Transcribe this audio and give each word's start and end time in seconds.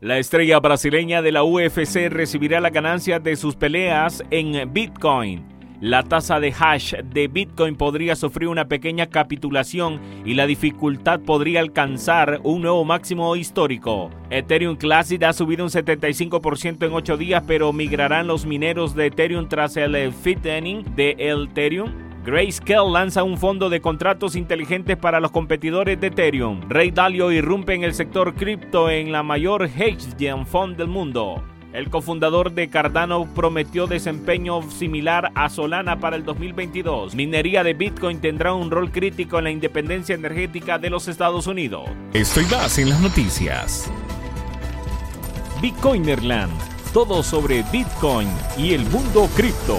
La 0.00 0.16
estrella 0.16 0.58
brasileña 0.60 1.20
de 1.20 1.30
la 1.30 1.44
UFC 1.44 2.08
recibirá 2.08 2.58
la 2.62 2.70
ganancia 2.70 3.18
de 3.18 3.36
sus 3.36 3.54
peleas 3.54 4.24
en 4.30 4.72
Bitcoin. 4.72 5.44
La 5.82 6.04
tasa 6.04 6.40
de 6.40 6.54
hash 6.58 6.94
de 6.94 7.28
Bitcoin 7.28 7.76
podría 7.76 8.16
sufrir 8.16 8.48
una 8.48 8.66
pequeña 8.66 9.10
capitulación 9.10 10.00
y 10.24 10.32
la 10.32 10.46
dificultad 10.46 11.20
podría 11.20 11.60
alcanzar 11.60 12.40
un 12.44 12.62
nuevo 12.62 12.82
máximo 12.82 13.36
histórico. 13.36 14.10
Ethereum 14.30 14.76
Classic 14.76 15.22
ha 15.22 15.34
subido 15.34 15.64
un 15.64 15.70
75% 15.70 16.86
en 16.86 16.94
8 16.94 17.16
días, 17.18 17.44
pero 17.46 17.70
migrarán 17.74 18.26
los 18.26 18.46
mineros 18.46 18.94
de 18.94 19.08
Ethereum 19.08 19.50
tras 19.50 19.76
el 19.76 20.14
fitting 20.14 20.82
de 20.96 21.14
Ethereum. 21.18 22.09
Grayscale 22.24 22.90
lanza 22.90 23.22
un 23.22 23.38
fondo 23.38 23.70
de 23.70 23.80
contratos 23.80 24.36
inteligentes 24.36 24.98
para 24.98 25.20
los 25.20 25.30
competidores 25.30 25.98
de 25.98 26.08
Ethereum. 26.08 26.60
Ray 26.68 26.90
Dalio 26.90 27.32
irrumpe 27.32 27.74
en 27.74 27.82
el 27.82 27.94
sector 27.94 28.34
cripto 28.34 28.90
en 28.90 29.10
la 29.10 29.22
mayor 29.22 29.64
hedge 29.64 30.34
fund 30.44 30.76
del 30.76 30.88
mundo. 30.88 31.42
El 31.72 31.88
cofundador 31.88 32.52
de 32.52 32.68
Cardano 32.68 33.26
prometió 33.34 33.86
desempeño 33.86 34.60
similar 34.70 35.32
a 35.34 35.48
Solana 35.48 35.98
para 35.98 36.16
el 36.16 36.24
2022. 36.24 37.14
Minería 37.14 37.64
de 37.64 37.72
Bitcoin 37.72 38.20
tendrá 38.20 38.52
un 38.52 38.70
rol 38.70 38.90
crítico 38.90 39.38
en 39.38 39.44
la 39.44 39.50
independencia 39.50 40.14
energética 40.14 40.78
de 40.78 40.90
los 40.90 41.08
Estados 41.08 41.46
Unidos. 41.46 41.88
Estoy 42.12 42.44
más 42.46 42.78
en 42.78 42.90
las 42.90 43.00
noticias. 43.00 43.90
Bitcoinerland. 45.62 46.52
Todo 46.92 47.22
sobre 47.22 47.62
Bitcoin 47.70 48.28
y 48.58 48.74
el 48.74 48.84
mundo 48.86 49.28
cripto. 49.36 49.78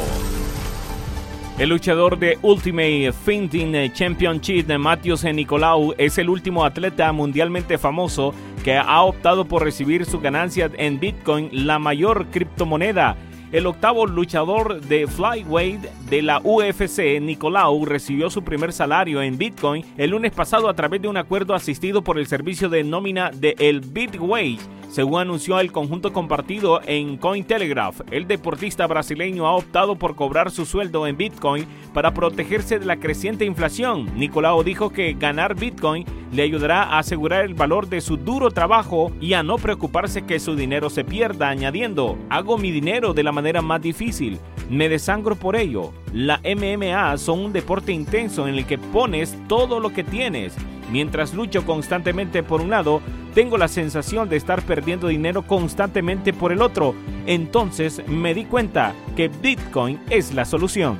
El 1.57 1.69
luchador 1.69 2.17
de 2.17 2.39
Ultimate 2.41 3.11
Fighting 3.11 3.93
Championship, 3.93 4.67
Matthews 4.79 5.23
Nicolau, 5.25 5.93
es 5.97 6.17
el 6.17 6.29
último 6.29 6.65
atleta 6.65 7.11
mundialmente 7.11 7.77
famoso 7.77 8.33
que 8.63 8.77
ha 8.77 9.01
optado 9.03 9.45
por 9.45 9.63
recibir 9.63 10.05
su 10.05 10.19
ganancia 10.19 10.71
en 10.77 10.99
Bitcoin, 10.99 11.49
la 11.51 11.77
mayor 11.77 12.27
criptomoneda. 12.31 13.15
El 13.51 13.65
octavo 13.65 14.05
luchador 14.05 14.79
de 14.79 15.07
flyweight 15.07 15.81
de 16.09 16.21
la 16.21 16.39
UFC, 16.41 17.19
Nicolau, 17.21 17.83
recibió 17.83 18.29
su 18.29 18.43
primer 18.43 18.71
salario 18.71 19.21
en 19.21 19.37
Bitcoin 19.37 19.83
el 19.97 20.11
lunes 20.11 20.31
pasado 20.31 20.69
a 20.69 20.73
través 20.73 21.01
de 21.01 21.09
un 21.09 21.17
acuerdo 21.17 21.53
asistido 21.53 22.01
por 22.01 22.17
el 22.17 22.27
servicio 22.27 22.69
de 22.69 22.85
nómina 22.85 23.29
de 23.29 23.55
el 23.59 23.81
Bitway 23.81 24.57
según 24.91 25.21
anunció 25.21 25.57
el 25.61 25.71
conjunto 25.71 26.11
compartido 26.11 26.81
en 26.85 27.15
Cointelegraph, 27.15 28.01
el 28.11 28.27
deportista 28.27 28.85
brasileño 28.87 29.47
ha 29.47 29.55
optado 29.55 29.95
por 29.95 30.17
cobrar 30.17 30.51
su 30.51 30.65
sueldo 30.65 31.07
en 31.07 31.15
Bitcoin 31.15 31.65
para 31.93 32.13
protegerse 32.13 32.77
de 32.77 32.85
la 32.85 32.97
creciente 32.97 33.45
inflación. 33.45 34.11
Nicolau 34.17 34.63
dijo 34.63 34.89
que 34.89 35.13
ganar 35.13 35.55
Bitcoin 35.55 36.03
le 36.31 36.43
ayudará 36.43 36.83
a 36.83 36.99
asegurar 36.99 37.45
el 37.45 37.53
valor 37.53 37.89
de 37.89 38.01
su 38.01 38.17
duro 38.17 38.51
trabajo 38.51 39.11
y 39.19 39.33
a 39.33 39.43
no 39.43 39.57
preocuparse 39.57 40.23
que 40.23 40.39
su 40.39 40.55
dinero 40.55 40.89
se 40.89 41.03
pierda, 41.03 41.49
añadiendo, 41.49 42.17
hago 42.29 42.57
mi 42.57 42.71
dinero 42.71 43.13
de 43.13 43.23
la 43.23 43.31
manera 43.31 43.61
más 43.61 43.81
difícil, 43.81 44.39
me 44.69 44.89
desangro 44.89 45.35
por 45.35 45.55
ello. 45.55 45.91
La 46.13 46.39
MMA 46.43 47.17
son 47.17 47.39
un 47.39 47.53
deporte 47.53 47.91
intenso 47.91 48.47
en 48.47 48.55
el 48.55 48.65
que 48.65 48.77
pones 48.77 49.37
todo 49.47 49.79
lo 49.79 49.91
que 49.91 50.03
tienes. 50.03 50.55
Mientras 50.91 51.33
lucho 51.33 51.65
constantemente 51.65 52.43
por 52.43 52.61
un 52.61 52.69
lado, 52.69 53.01
tengo 53.33 53.57
la 53.57 53.67
sensación 53.67 54.27
de 54.27 54.35
estar 54.35 54.61
perdiendo 54.61 55.07
dinero 55.07 55.43
constantemente 55.43 56.33
por 56.33 56.51
el 56.51 56.61
otro. 56.61 56.95
Entonces 57.25 58.01
me 58.07 58.33
di 58.33 58.45
cuenta 58.45 58.93
que 59.15 59.29
Bitcoin 59.29 59.99
es 60.09 60.33
la 60.33 60.45
solución. 60.45 60.99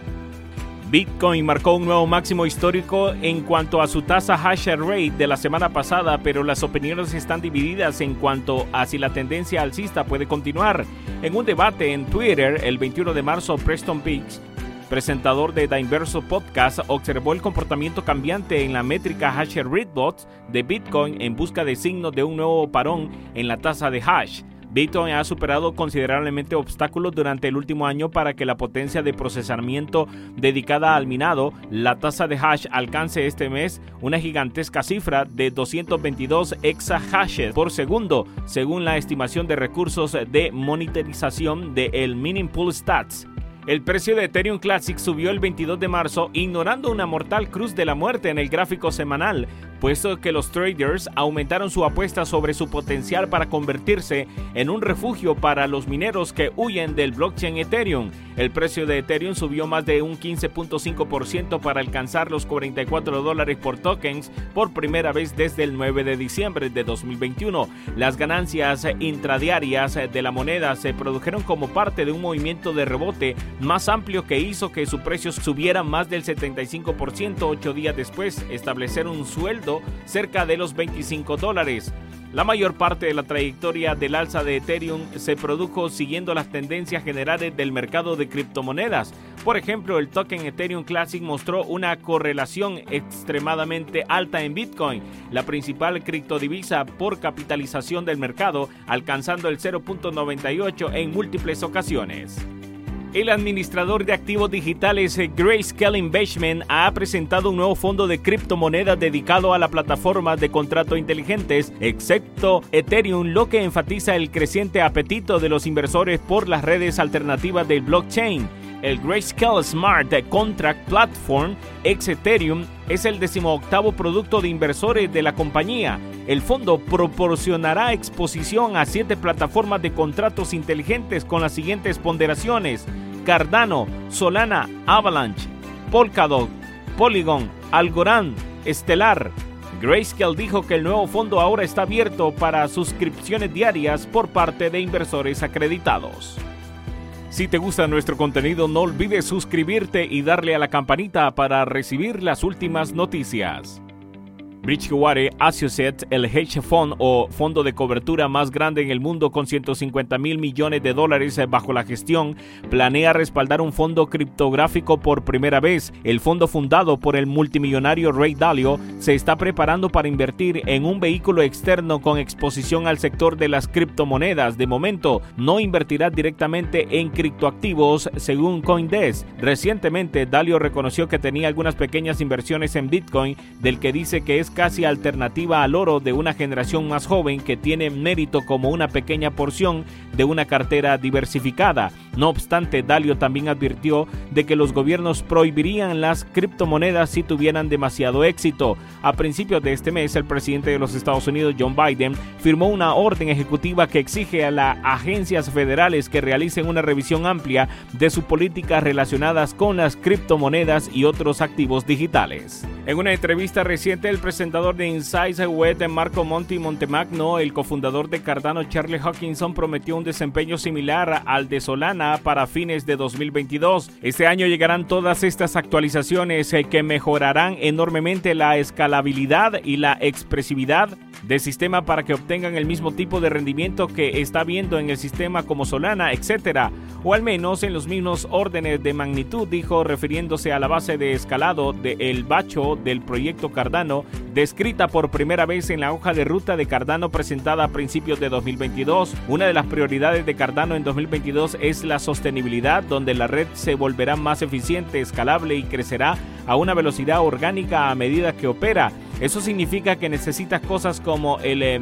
Bitcoin 0.91 1.45
marcó 1.45 1.75
un 1.75 1.85
nuevo 1.85 2.05
máximo 2.05 2.45
histórico 2.45 3.13
en 3.21 3.43
cuanto 3.43 3.81
a 3.81 3.87
su 3.87 4.01
tasa 4.01 4.33
hash 4.33 4.67
rate 4.67 5.13
de 5.17 5.25
la 5.25 5.37
semana 5.37 5.69
pasada, 5.69 6.17
pero 6.17 6.43
las 6.43 6.63
opiniones 6.63 7.13
están 7.13 7.39
divididas 7.39 8.01
en 8.01 8.13
cuanto 8.13 8.67
a 8.73 8.85
si 8.85 8.97
la 8.97 9.13
tendencia 9.13 9.61
alcista 9.61 10.03
puede 10.03 10.27
continuar. 10.27 10.83
En 11.21 11.33
un 11.33 11.45
debate 11.45 11.93
en 11.93 12.07
Twitter 12.07 12.59
el 12.65 12.77
21 12.77 13.13
de 13.13 13.21
marzo, 13.21 13.55
Preston 13.55 14.01
Peaks 14.01 14.41
presentador 14.89 15.53
de 15.53 15.69
The 15.69 15.85
Podcast, 16.27 16.79
observó 16.87 17.31
el 17.31 17.41
comportamiento 17.41 18.03
cambiante 18.03 18.65
en 18.65 18.73
la 18.73 18.83
métrica 18.83 19.39
hash 19.39 19.55
rate 19.55 19.87
bot 19.93 20.27
de 20.51 20.63
Bitcoin 20.63 21.21
en 21.21 21.37
busca 21.37 21.63
de 21.63 21.77
signos 21.77 22.11
de 22.11 22.25
un 22.25 22.35
nuevo 22.35 22.69
parón 22.69 23.09
en 23.33 23.47
la 23.47 23.55
tasa 23.55 23.89
de 23.89 24.03
hash. 24.05 24.41
Bitcoin 24.73 25.13
ha 25.13 25.23
superado 25.25 25.73
considerablemente 25.75 26.55
obstáculos 26.55 27.13
durante 27.13 27.49
el 27.49 27.57
último 27.57 27.87
año 27.87 28.09
para 28.09 28.33
que 28.35 28.45
la 28.45 28.55
potencia 28.55 29.03
de 29.03 29.13
procesamiento 29.13 30.07
dedicada 30.37 30.95
al 30.95 31.07
minado, 31.07 31.51
la 31.69 31.99
tasa 31.99 32.27
de 32.27 32.37
hash, 32.37 32.67
alcance 32.71 33.27
este 33.27 33.49
mes 33.49 33.81
una 33.99 34.19
gigantesca 34.19 34.81
cifra 34.81 35.25
de 35.25 35.51
222 35.51 36.55
exahashes 36.63 37.53
por 37.53 37.71
segundo, 37.71 38.25
según 38.45 38.85
la 38.85 38.95
estimación 38.95 39.45
de 39.45 39.57
recursos 39.57 40.13
de 40.13 40.51
monitorización 40.53 41.75
de 41.75 41.89
el 41.93 42.15
Mining 42.15 42.47
Pool 42.47 42.73
Stats. 42.73 43.27
El 43.67 43.83
precio 43.83 44.15
de 44.15 44.23
Ethereum 44.23 44.57
Classic 44.57 44.97
subió 44.97 45.29
el 45.29 45.39
22 45.39 45.79
de 45.79 45.87
marzo, 45.87 46.31
ignorando 46.33 46.91
una 46.91 47.05
mortal 47.05 47.49
cruz 47.51 47.75
de 47.75 47.85
la 47.85 47.93
muerte 47.93 48.29
en 48.29 48.39
el 48.39 48.49
gráfico 48.49 48.91
semanal, 48.91 49.47
puesto 49.81 50.21
que 50.21 50.31
los 50.31 50.51
traders 50.51 51.09
aumentaron 51.15 51.71
su 51.71 51.83
apuesta 51.83 52.23
sobre 52.23 52.53
su 52.53 52.69
potencial 52.69 53.27
para 53.29 53.49
convertirse 53.49 54.27
en 54.53 54.69
un 54.69 54.81
refugio 54.81 55.35
para 55.35 55.67
los 55.67 55.87
mineros 55.87 56.33
que 56.33 56.51
huyen 56.55 56.95
del 56.95 57.11
blockchain 57.11 57.57
Ethereum. 57.57 58.11
El 58.37 58.51
precio 58.51 58.85
de 58.85 58.99
Ethereum 58.99 59.33
subió 59.33 59.65
más 59.65 59.85
de 59.85 60.03
un 60.03 60.19
15.5% 60.19 61.59
para 61.59 61.81
alcanzar 61.81 62.29
los 62.29 62.45
44 62.45 63.23
dólares 63.23 63.57
por 63.57 63.79
tokens 63.79 64.31
por 64.53 64.71
primera 64.71 65.11
vez 65.11 65.35
desde 65.35 65.63
el 65.63 65.75
9 65.75 66.03
de 66.03 66.15
diciembre 66.15 66.69
de 66.69 66.83
2021. 66.83 67.67
Las 67.97 68.17
ganancias 68.17 68.85
intradiarias 68.99 69.95
de 69.95 70.21
la 70.21 70.31
moneda 70.31 70.75
se 70.75 70.93
produjeron 70.93 71.41
como 71.41 71.69
parte 71.69 72.05
de 72.05 72.11
un 72.11 72.21
movimiento 72.21 72.71
de 72.71 72.85
rebote 72.85 73.35
más 73.59 73.89
amplio 73.89 74.27
que 74.27 74.39
hizo 74.39 74.71
que 74.71 74.85
su 74.85 74.99
precio 74.99 75.31
subiera 75.31 75.81
más 75.81 76.07
del 76.07 76.23
75% 76.23 77.37
ocho 77.41 77.73
días 77.73 77.97
después, 77.97 78.45
establecer 78.51 79.07
un 79.07 79.25
sueldo 79.25 79.70
cerca 80.05 80.45
de 80.45 80.57
los 80.57 80.73
25 80.73 81.37
dólares. 81.37 81.93
La 82.33 82.45
mayor 82.45 82.75
parte 82.75 83.07
de 83.07 83.13
la 83.13 83.23
trayectoria 83.23 83.93
del 83.93 84.15
alza 84.15 84.41
de 84.41 84.55
Ethereum 84.55 85.01
se 85.17 85.35
produjo 85.35 85.89
siguiendo 85.89 86.33
las 86.33 86.49
tendencias 86.49 87.03
generales 87.03 87.55
del 87.57 87.73
mercado 87.73 88.15
de 88.15 88.29
criptomonedas. 88.29 89.13
Por 89.43 89.57
ejemplo, 89.57 89.99
el 89.99 90.07
token 90.07 90.45
Ethereum 90.45 90.85
Classic 90.85 91.21
mostró 91.21 91.65
una 91.65 91.97
correlación 91.97 92.79
extremadamente 92.89 94.05
alta 94.07 94.43
en 94.43 94.53
Bitcoin, 94.53 95.03
la 95.29 95.43
principal 95.43 96.05
criptodivisa 96.05 96.85
por 96.85 97.19
capitalización 97.19 98.05
del 98.05 98.17
mercado, 98.17 98.69
alcanzando 98.87 99.49
el 99.49 99.59
0.98 99.59 100.93
en 100.93 101.11
múltiples 101.11 101.63
ocasiones. 101.63 102.37
El 103.13 103.27
administrador 103.27 104.05
de 104.05 104.13
activos 104.13 104.49
digitales 104.49 105.17
eh, 105.17 105.29
Grayscale 105.35 105.97
Investment 105.97 106.63
ha 106.69 106.89
presentado 106.93 107.49
un 107.49 107.57
nuevo 107.57 107.75
fondo 107.75 108.07
de 108.07 108.21
criptomonedas 108.21 108.97
dedicado 108.97 109.53
a 109.53 109.59
la 109.59 109.67
plataforma 109.67 110.37
de 110.37 110.49
contratos 110.49 110.97
inteligentes, 110.97 111.73
excepto 111.81 112.61
Ethereum, 112.71 113.27
lo 113.27 113.49
que 113.49 113.63
enfatiza 113.63 114.15
el 114.15 114.31
creciente 114.31 114.81
apetito 114.81 115.39
de 115.39 115.49
los 115.49 115.67
inversores 115.67 116.21
por 116.21 116.47
las 116.47 116.63
redes 116.63 116.99
alternativas 116.99 117.67
del 117.67 117.81
blockchain. 117.81 118.60
El 118.81 118.99
Grayscale 118.99 119.63
Smart 119.63 120.11
Contract 120.29 120.87
Platform 120.89 121.55
ex 121.83 122.07
Ethereum 122.07 122.65
es 122.89 123.05
el 123.05 123.19
decimoctavo 123.19 123.91
producto 123.91 124.41
de 124.41 124.47
inversores 124.47 125.11
de 125.13 125.21
la 125.21 125.35
compañía. 125.35 125.99
El 126.25 126.41
fondo 126.41 126.79
proporcionará 126.79 127.93
exposición 127.93 128.77
a 128.77 128.85
siete 128.85 129.15
plataformas 129.15 129.83
de 129.83 129.93
contratos 129.93 130.53
inteligentes 130.53 131.25
con 131.25 131.41
las 131.41 131.51
siguientes 131.51 131.99
ponderaciones. 131.99 132.87
Cardano, 133.23 133.85
Solana, 134.09 134.67
Avalanche, 134.87 135.47
Polkadot, 135.91 136.49
Polygon, 136.97 137.51
Algorand, 137.69 138.35
Stellar. 138.67 139.31
Grayscale 139.79 140.35
dijo 140.35 140.65
que 140.65 140.75
el 140.75 140.83
nuevo 140.83 141.05
fondo 141.05 141.39
ahora 141.39 141.63
está 141.63 141.83
abierto 141.83 142.31
para 142.31 142.67
suscripciones 142.67 143.53
diarias 143.53 144.07
por 144.07 144.27
parte 144.29 144.71
de 144.71 144.79
inversores 144.79 145.43
acreditados. 145.43 146.37
Si 147.31 147.47
te 147.47 147.57
gusta 147.57 147.87
nuestro 147.87 148.17
contenido, 148.17 148.67
no 148.67 148.81
olvides 148.81 149.23
suscribirte 149.23 150.03
y 150.03 150.21
darle 150.21 150.53
a 150.53 150.59
la 150.59 150.67
campanita 150.67 151.33
para 151.33 151.63
recibir 151.63 152.21
las 152.21 152.43
últimas 152.43 152.91
noticias. 152.91 153.81
Bridgewater 154.61 155.31
Associates, 155.39 156.05
el 156.11 156.25
hedge 156.25 156.61
fund 156.61 156.93
o 156.99 157.27
fondo 157.31 157.63
de 157.63 157.73
cobertura 157.73 158.27
más 158.27 158.51
grande 158.51 158.83
en 158.83 158.91
el 158.91 158.99
mundo 158.99 159.31
con 159.31 159.47
150 159.47 160.17
mil 160.19 160.37
millones 160.37 160.83
de 160.83 160.93
dólares 160.93 161.39
bajo 161.49 161.73
la 161.73 161.83
gestión, 161.83 162.35
planea 162.69 163.11
respaldar 163.11 163.59
un 163.59 163.73
fondo 163.73 164.07
criptográfico 164.07 164.99
por 164.99 165.23
primera 165.23 165.59
vez. 165.59 165.91
El 166.03 166.19
fondo 166.19 166.47
fundado 166.47 166.99
por 166.99 167.15
el 167.15 167.25
multimillonario 167.25 168.11
Ray 168.11 168.35
Dalio 168.35 168.79
se 168.99 169.15
está 169.15 169.35
preparando 169.35 169.89
para 169.89 170.07
invertir 170.07 170.61
en 170.67 170.85
un 170.85 170.99
vehículo 170.99 171.41
externo 171.41 171.99
con 171.99 172.19
exposición 172.19 172.85
al 172.85 172.99
sector 172.99 173.37
de 173.37 173.47
las 173.47 173.67
criptomonedas. 173.67 174.59
De 174.59 174.67
momento, 174.67 175.23
no 175.37 175.59
invertirá 175.59 176.11
directamente 176.11 176.99
en 176.99 177.09
criptoactivos, 177.09 178.11
según 178.17 178.61
Coindesk. 178.61 179.25
Recientemente, 179.39 180.27
Dalio 180.27 180.59
reconoció 180.59 181.07
que 181.07 181.17
tenía 181.17 181.47
algunas 181.47 181.73
pequeñas 181.73 182.21
inversiones 182.21 182.75
en 182.75 182.89
Bitcoin, 182.91 183.35
del 183.59 183.79
que 183.79 183.91
dice 183.91 184.21
que 184.21 184.39
es 184.39 184.50
casi 184.53 184.85
alternativa 184.85 185.63
al 185.63 185.75
oro 185.75 185.99
de 185.99 186.13
una 186.13 186.33
generación 186.33 186.87
más 186.87 187.07
joven 187.07 187.39
que 187.39 187.57
tiene 187.57 187.89
mérito 187.89 188.41
como 188.45 188.69
una 188.69 188.87
pequeña 188.87 189.31
porción 189.31 189.85
de 190.13 190.23
una 190.23 190.45
cartera 190.45 190.97
diversificada. 190.97 191.91
No 192.15 192.27
obstante, 192.27 192.83
Dalio 192.83 193.17
también 193.17 193.47
advirtió 193.47 194.07
de 194.31 194.45
que 194.45 194.57
los 194.57 194.73
gobiernos 194.73 195.23
prohibirían 195.23 196.01
las 196.01 196.25
criptomonedas 196.25 197.09
si 197.09 197.23
tuvieran 197.23 197.69
demasiado 197.69 198.25
éxito. 198.25 198.77
A 199.01 199.13
principios 199.13 199.63
de 199.63 199.71
este 199.71 199.91
mes, 199.91 200.15
el 200.15 200.25
presidente 200.25 200.71
de 200.71 200.79
los 200.79 200.93
Estados 200.93 201.27
Unidos, 201.27 201.55
John 201.57 201.75
Biden, 201.75 202.15
firmó 202.39 202.67
una 202.67 202.93
orden 202.95 203.29
ejecutiva 203.29 203.87
que 203.87 203.99
exige 203.99 204.43
a 204.43 204.51
las 204.51 204.77
agencias 204.83 205.49
federales 205.49 206.09
que 206.09 206.21
realicen 206.21 206.67
una 206.67 206.81
revisión 206.81 207.25
amplia 207.25 207.69
de 207.93 208.09
sus 208.09 208.25
políticas 208.25 208.83
relacionadas 208.83 209.53
con 209.53 209.77
las 209.77 209.95
criptomonedas 209.95 210.89
y 210.93 211.05
otros 211.05 211.39
activos 211.41 211.85
digitales. 211.85 212.67
En 212.85 212.97
una 212.97 213.13
entrevista 213.13 213.63
reciente, 213.63 214.09
el 214.09 214.17
presentador 214.17 214.75
de 214.75 214.87
Insights 214.87 215.39
Web, 215.47 215.87
Marco 215.87 216.25
Monti 216.25 216.59
Montemagno, 216.59 217.39
el 217.39 217.53
cofundador 217.53 218.09
de 218.09 218.21
Cardano, 218.21 218.63
Charlie 218.65 218.99
Hawkinson, 218.99 219.53
prometió 219.53 219.95
un 219.95 220.03
desempeño 220.03 220.57
similar 220.57 221.21
al 221.25 221.47
de 221.47 221.61
Solana 221.61 222.00
para 222.23 222.47
fines 222.47 222.85
de 222.85 222.95
2022. 222.95 223.91
Este 224.01 224.25
año 224.27 224.47
llegarán 224.47 224.87
todas 224.87 225.23
estas 225.23 225.55
actualizaciones 225.55 226.51
eh, 226.53 226.63
que 226.63 226.83
mejorarán 226.83 227.57
enormemente 227.59 228.33
la 228.33 228.57
escalabilidad 228.57 229.61
y 229.63 229.77
la 229.77 229.97
expresividad 230.01 230.89
del 231.23 231.39
sistema 231.39 231.83
para 231.83 232.03
que 232.03 232.13
obtengan 232.13 232.55
el 232.55 232.65
mismo 232.65 232.91
tipo 232.91 233.21
de 233.21 233.29
rendimiento 233.29 233.87
que 233.87 234.21
está 234.21 234.43
viendo 234.43 234.79
en 234.79 234.89
el 234.89 234.97
sistema 234.97 235.43
como 235.43 235.65
Solana, 235.65 236.13
etcétera, 236.13 236.71
o 237.03 237.13
al 237.13 237.23
menos 237.23 237.63
en 237.63 237.73
los 237.73 237.87
mismos 237.87 238.27
órdenes 238.29 238.81
de 238.83 238.93
magnitud, 238.93 239.47
dijo 239.47 239.83
refiriéndose 239.83 240.53
a 240.53 240.59
la 240.59 240.67
base 240.67 240.97
de 240.97 241.13
escalado 241.13 241.73
del 241.73 242.23
bacho 242.23 242.77
del 242.83 243.01
proyecto 243.01 243.51
Cardano, 243.51 244.05
descrita 244.33 244.87
por 244.87 245.09
primera 245.09 245.45
vez 245.45 245.69
en 245.69 245.79
la 245.79 245.93
hoja 245.93 246.13
de 246.13 246.25
ruta 246.25 246.55
de 246.55 246.65
Cardano 246.65 247.09
presentada 247.09 247.63
a 247.63 247.69
principios 247.69 248.19
de 248.19 248.29
2022. 248.29 249.13
Una 249.27 249.45
de 249.45 249.53
las 249.53 249.65
prioridades 249.65 250.25
de 250.25 250.35
Cardano 250.35 250.75
en 250.75 250.83
2022 250.83 251.57
es 251.59 251.83
la 251.83 251.99
sostenibilidad, 251.99 252.83
donde 252.83 253.13
la 253.13 253.27
red 253.27 253.47
se 253.53 253.75
volverá 253.75 254.15
más 254.15 254.41
eficiente, 254.41 255.01
escalable 255.01 255.55
y 255.55 255.63
crecerá 255.63 256.17
a 256.45 256.55
una 256.55 256.73
velocidad 256.73 257.21
orgánica 257.21 257.89
a 257.89 257.95
medida 257.95 258.33
que 258.33 258.47
opera. 258.47 258.91
Eso 259.21 259.39
significa 259.39 259.97
que 259.97 260.09
necesitas 260.09 260.61
cosas 260.61 260.99
como 260.99 261.39
el 261.41 261.61
eh. 261.61 261.79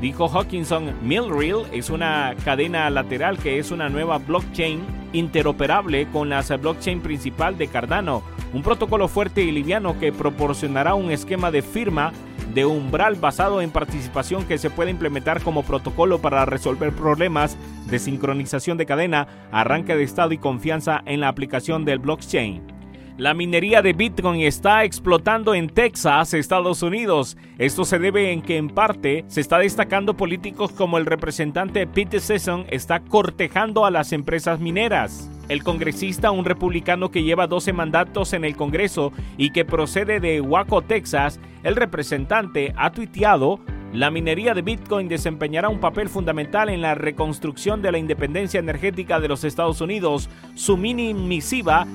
Dijo 0.00 0.28
Hawkinson, 0.28 0.94
Miltrail 1.02 1.64
es 1.72 1.90
una 1.90 2.36
cadena 2.44 2.88
lateral 2.88 3.36
que 3.36 3.58
es 3.58 3.72
una 3.72 3.88
nueva 3.88 4.18
blockchain 4.18 4.80
interoperable 5.12 6.06
con 6.12 6.28
la 6.28 6.42
blockchain 6.42 7.00
principal 7.00 7.58
de 7.58 7.66
Cardano, 7.66 8.22
un 8.52 8.62
protocolo 8.62 9.08
fuerte 9.08 9.42
y 9.42 9.50
liviano 9.50 9.98
que 9.98 10.12
proporcionará 10.12 10.94
un 10.94 11.10
esquema 11.10 11.50
de 11.50 11.62
firma 11.62 12.12
de 12.54 12.64
umbral 12.64 13.16
basado 13.16 13.60
en 13.60 13.72
participación 13.72 14.44
que 14.44 14.58
se 14.58 14.70
puede 14.70 14.92
implementar 14.92 15.42
como 15.42 15.64
protocolo 15.64 16.20
para 16.20 16.44
resolver 16.44 16.92
problemas 16.92 17.56
de 17.86 17.98
sincronización 17.98 18.78
de 18.78 18.86
cadena, 18.86 19.26
arranque 19.50 19.96
de 19.96 20.04
estado 20.04 20.30
y 20.30 20.38
confianza 20.38 21.02
en 21.06 21.20
la 21.20 21.28
aplicación 21.28 21.84
del 21.84 21.98
blockchain. 21.98 22.75
La 23.18 23.32
minería 23.32 23.80
de 23.80 23.94
Bitcoin 23.94 24.42
está 24.42 24.84
explotando 24.84 25.54
en 25.54 25.70
Texas, 25.70 26.34
Estados 26.34 26.82
Unidos. 26.82 27.38
Esto 27.56 27.86
se 27.86 27.98
debe 27.98 28.30
en 28.30 28.42
que 28.42 28.58
en 28.58 28.68
parte 28.68 29.24
se 29.26 29.40
está 29.40 29.56
destacando 29.56 30.18
políticos 30.18 30.70
como 30.72 30.98
el 30.98 31.06
representante 31.06 31.86
Pete 31.86 32.20
Sesson 32.20 32.66
está 32.68 33.00
cortejando 33.00 33.86
a 33.86 33.90
las 33.90 34.12
empresas 34.12 34.60
mineras. 34.60 35.30
El 35.48 35.62
congresista, 35.64 36.30
un 36.30 36.44
republicano 36.44 37.10
que 37.10 37.22
lleva 37.22 37.46
12 37.46 37.72
mandatos 37.72 38.34
en 38.34 38.44
el 38.44 38.54
Congreso 38.54 39.14
y 39.38 39.50
que 39.50 39.64
procede 39.64 40.20
de 40.20 40.42
Waco, 40.42 40.82
Texas, 40.82 41.40
el 41.62 41.74
representante 41.74 42.74
ha 42.76 42.92
tuiteado 42.92 43.60
la 43.92 44.10
minería 44.10 44.52
de 44.52 44.60
Bitcoin 44.60 45.08
desempeñará 45.08 45.70
un 45.70 45.80
papel 45.80 46.10
fundamental 46.10 46.68
en 46.68 46.82
la 46.82 46.94
reconstrucción 46.94 47.80
de 47.80 47.92
la 47.92 47.98
independencia 47.98 48.60
energética 48.60 49.20
de 49.20 49.28
los 49.28 49.42
Estados 49.42 49.80
Unidos. 49.80 50.28
Su 50.54 50.76
mini 50.76 51.14
misiva 51.14 51.86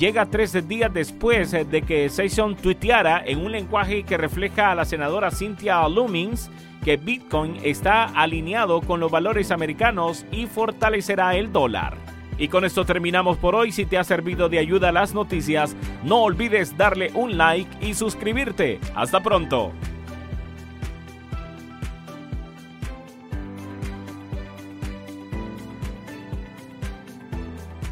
llega 0.00 0.24
tres 0.24 0.66
días 0.66 0.92
después 0.92 1.52
de 1.52 1.82
que 1.82 2.08
Session 2.08 2.56
tuiteara 2.56 3.22
en 3.24 3.44
un 3.44 3.52
lenguaje 3.52 4.02
que 4.02 4.16
refleja 4.16 4.72
a 4.72 4.74
la 4.74 4.86
senadora 4.86 5.30
Cynthia 5.30 5.86
Lumins 5.88 6.50
que 6.82 6.96
Bitcoin 6.96 7.58
está 7.62 8.04
alineado 8.04 8.80
con 8.80 8.98
los 8.98 9.10
valores 9.10 9.50
americanos 9.50 10.24
y 10.32 10.46
fortalecerá 10.46 11.36
el 11.36 11.52
dólar. 11.52 11.98
Y 12.38 12.48
con 12.48 12.64
esto 12.64 12.86
terminamos 12.86 13.36
por 13.36 13.54
hoy. 13.54 13.70
Si 13.70 13.84
te 13.84 13.98
ha 13.98 14.04
servido 14.04 14.48
de 14.48 14.58
ayuda 14.58 14.90
las 14.90 15.12
noticias, 15.12 15.76
no 16.02 16.22
olvides 16.22 16.78
darle 16.78 17.10
un 17.12 17.36
like 17.36 17.86
y 17.86 17.92
suscribirte. 17.92 18.80
Hasta 18.94 19.22
pronto. 19.22 19.72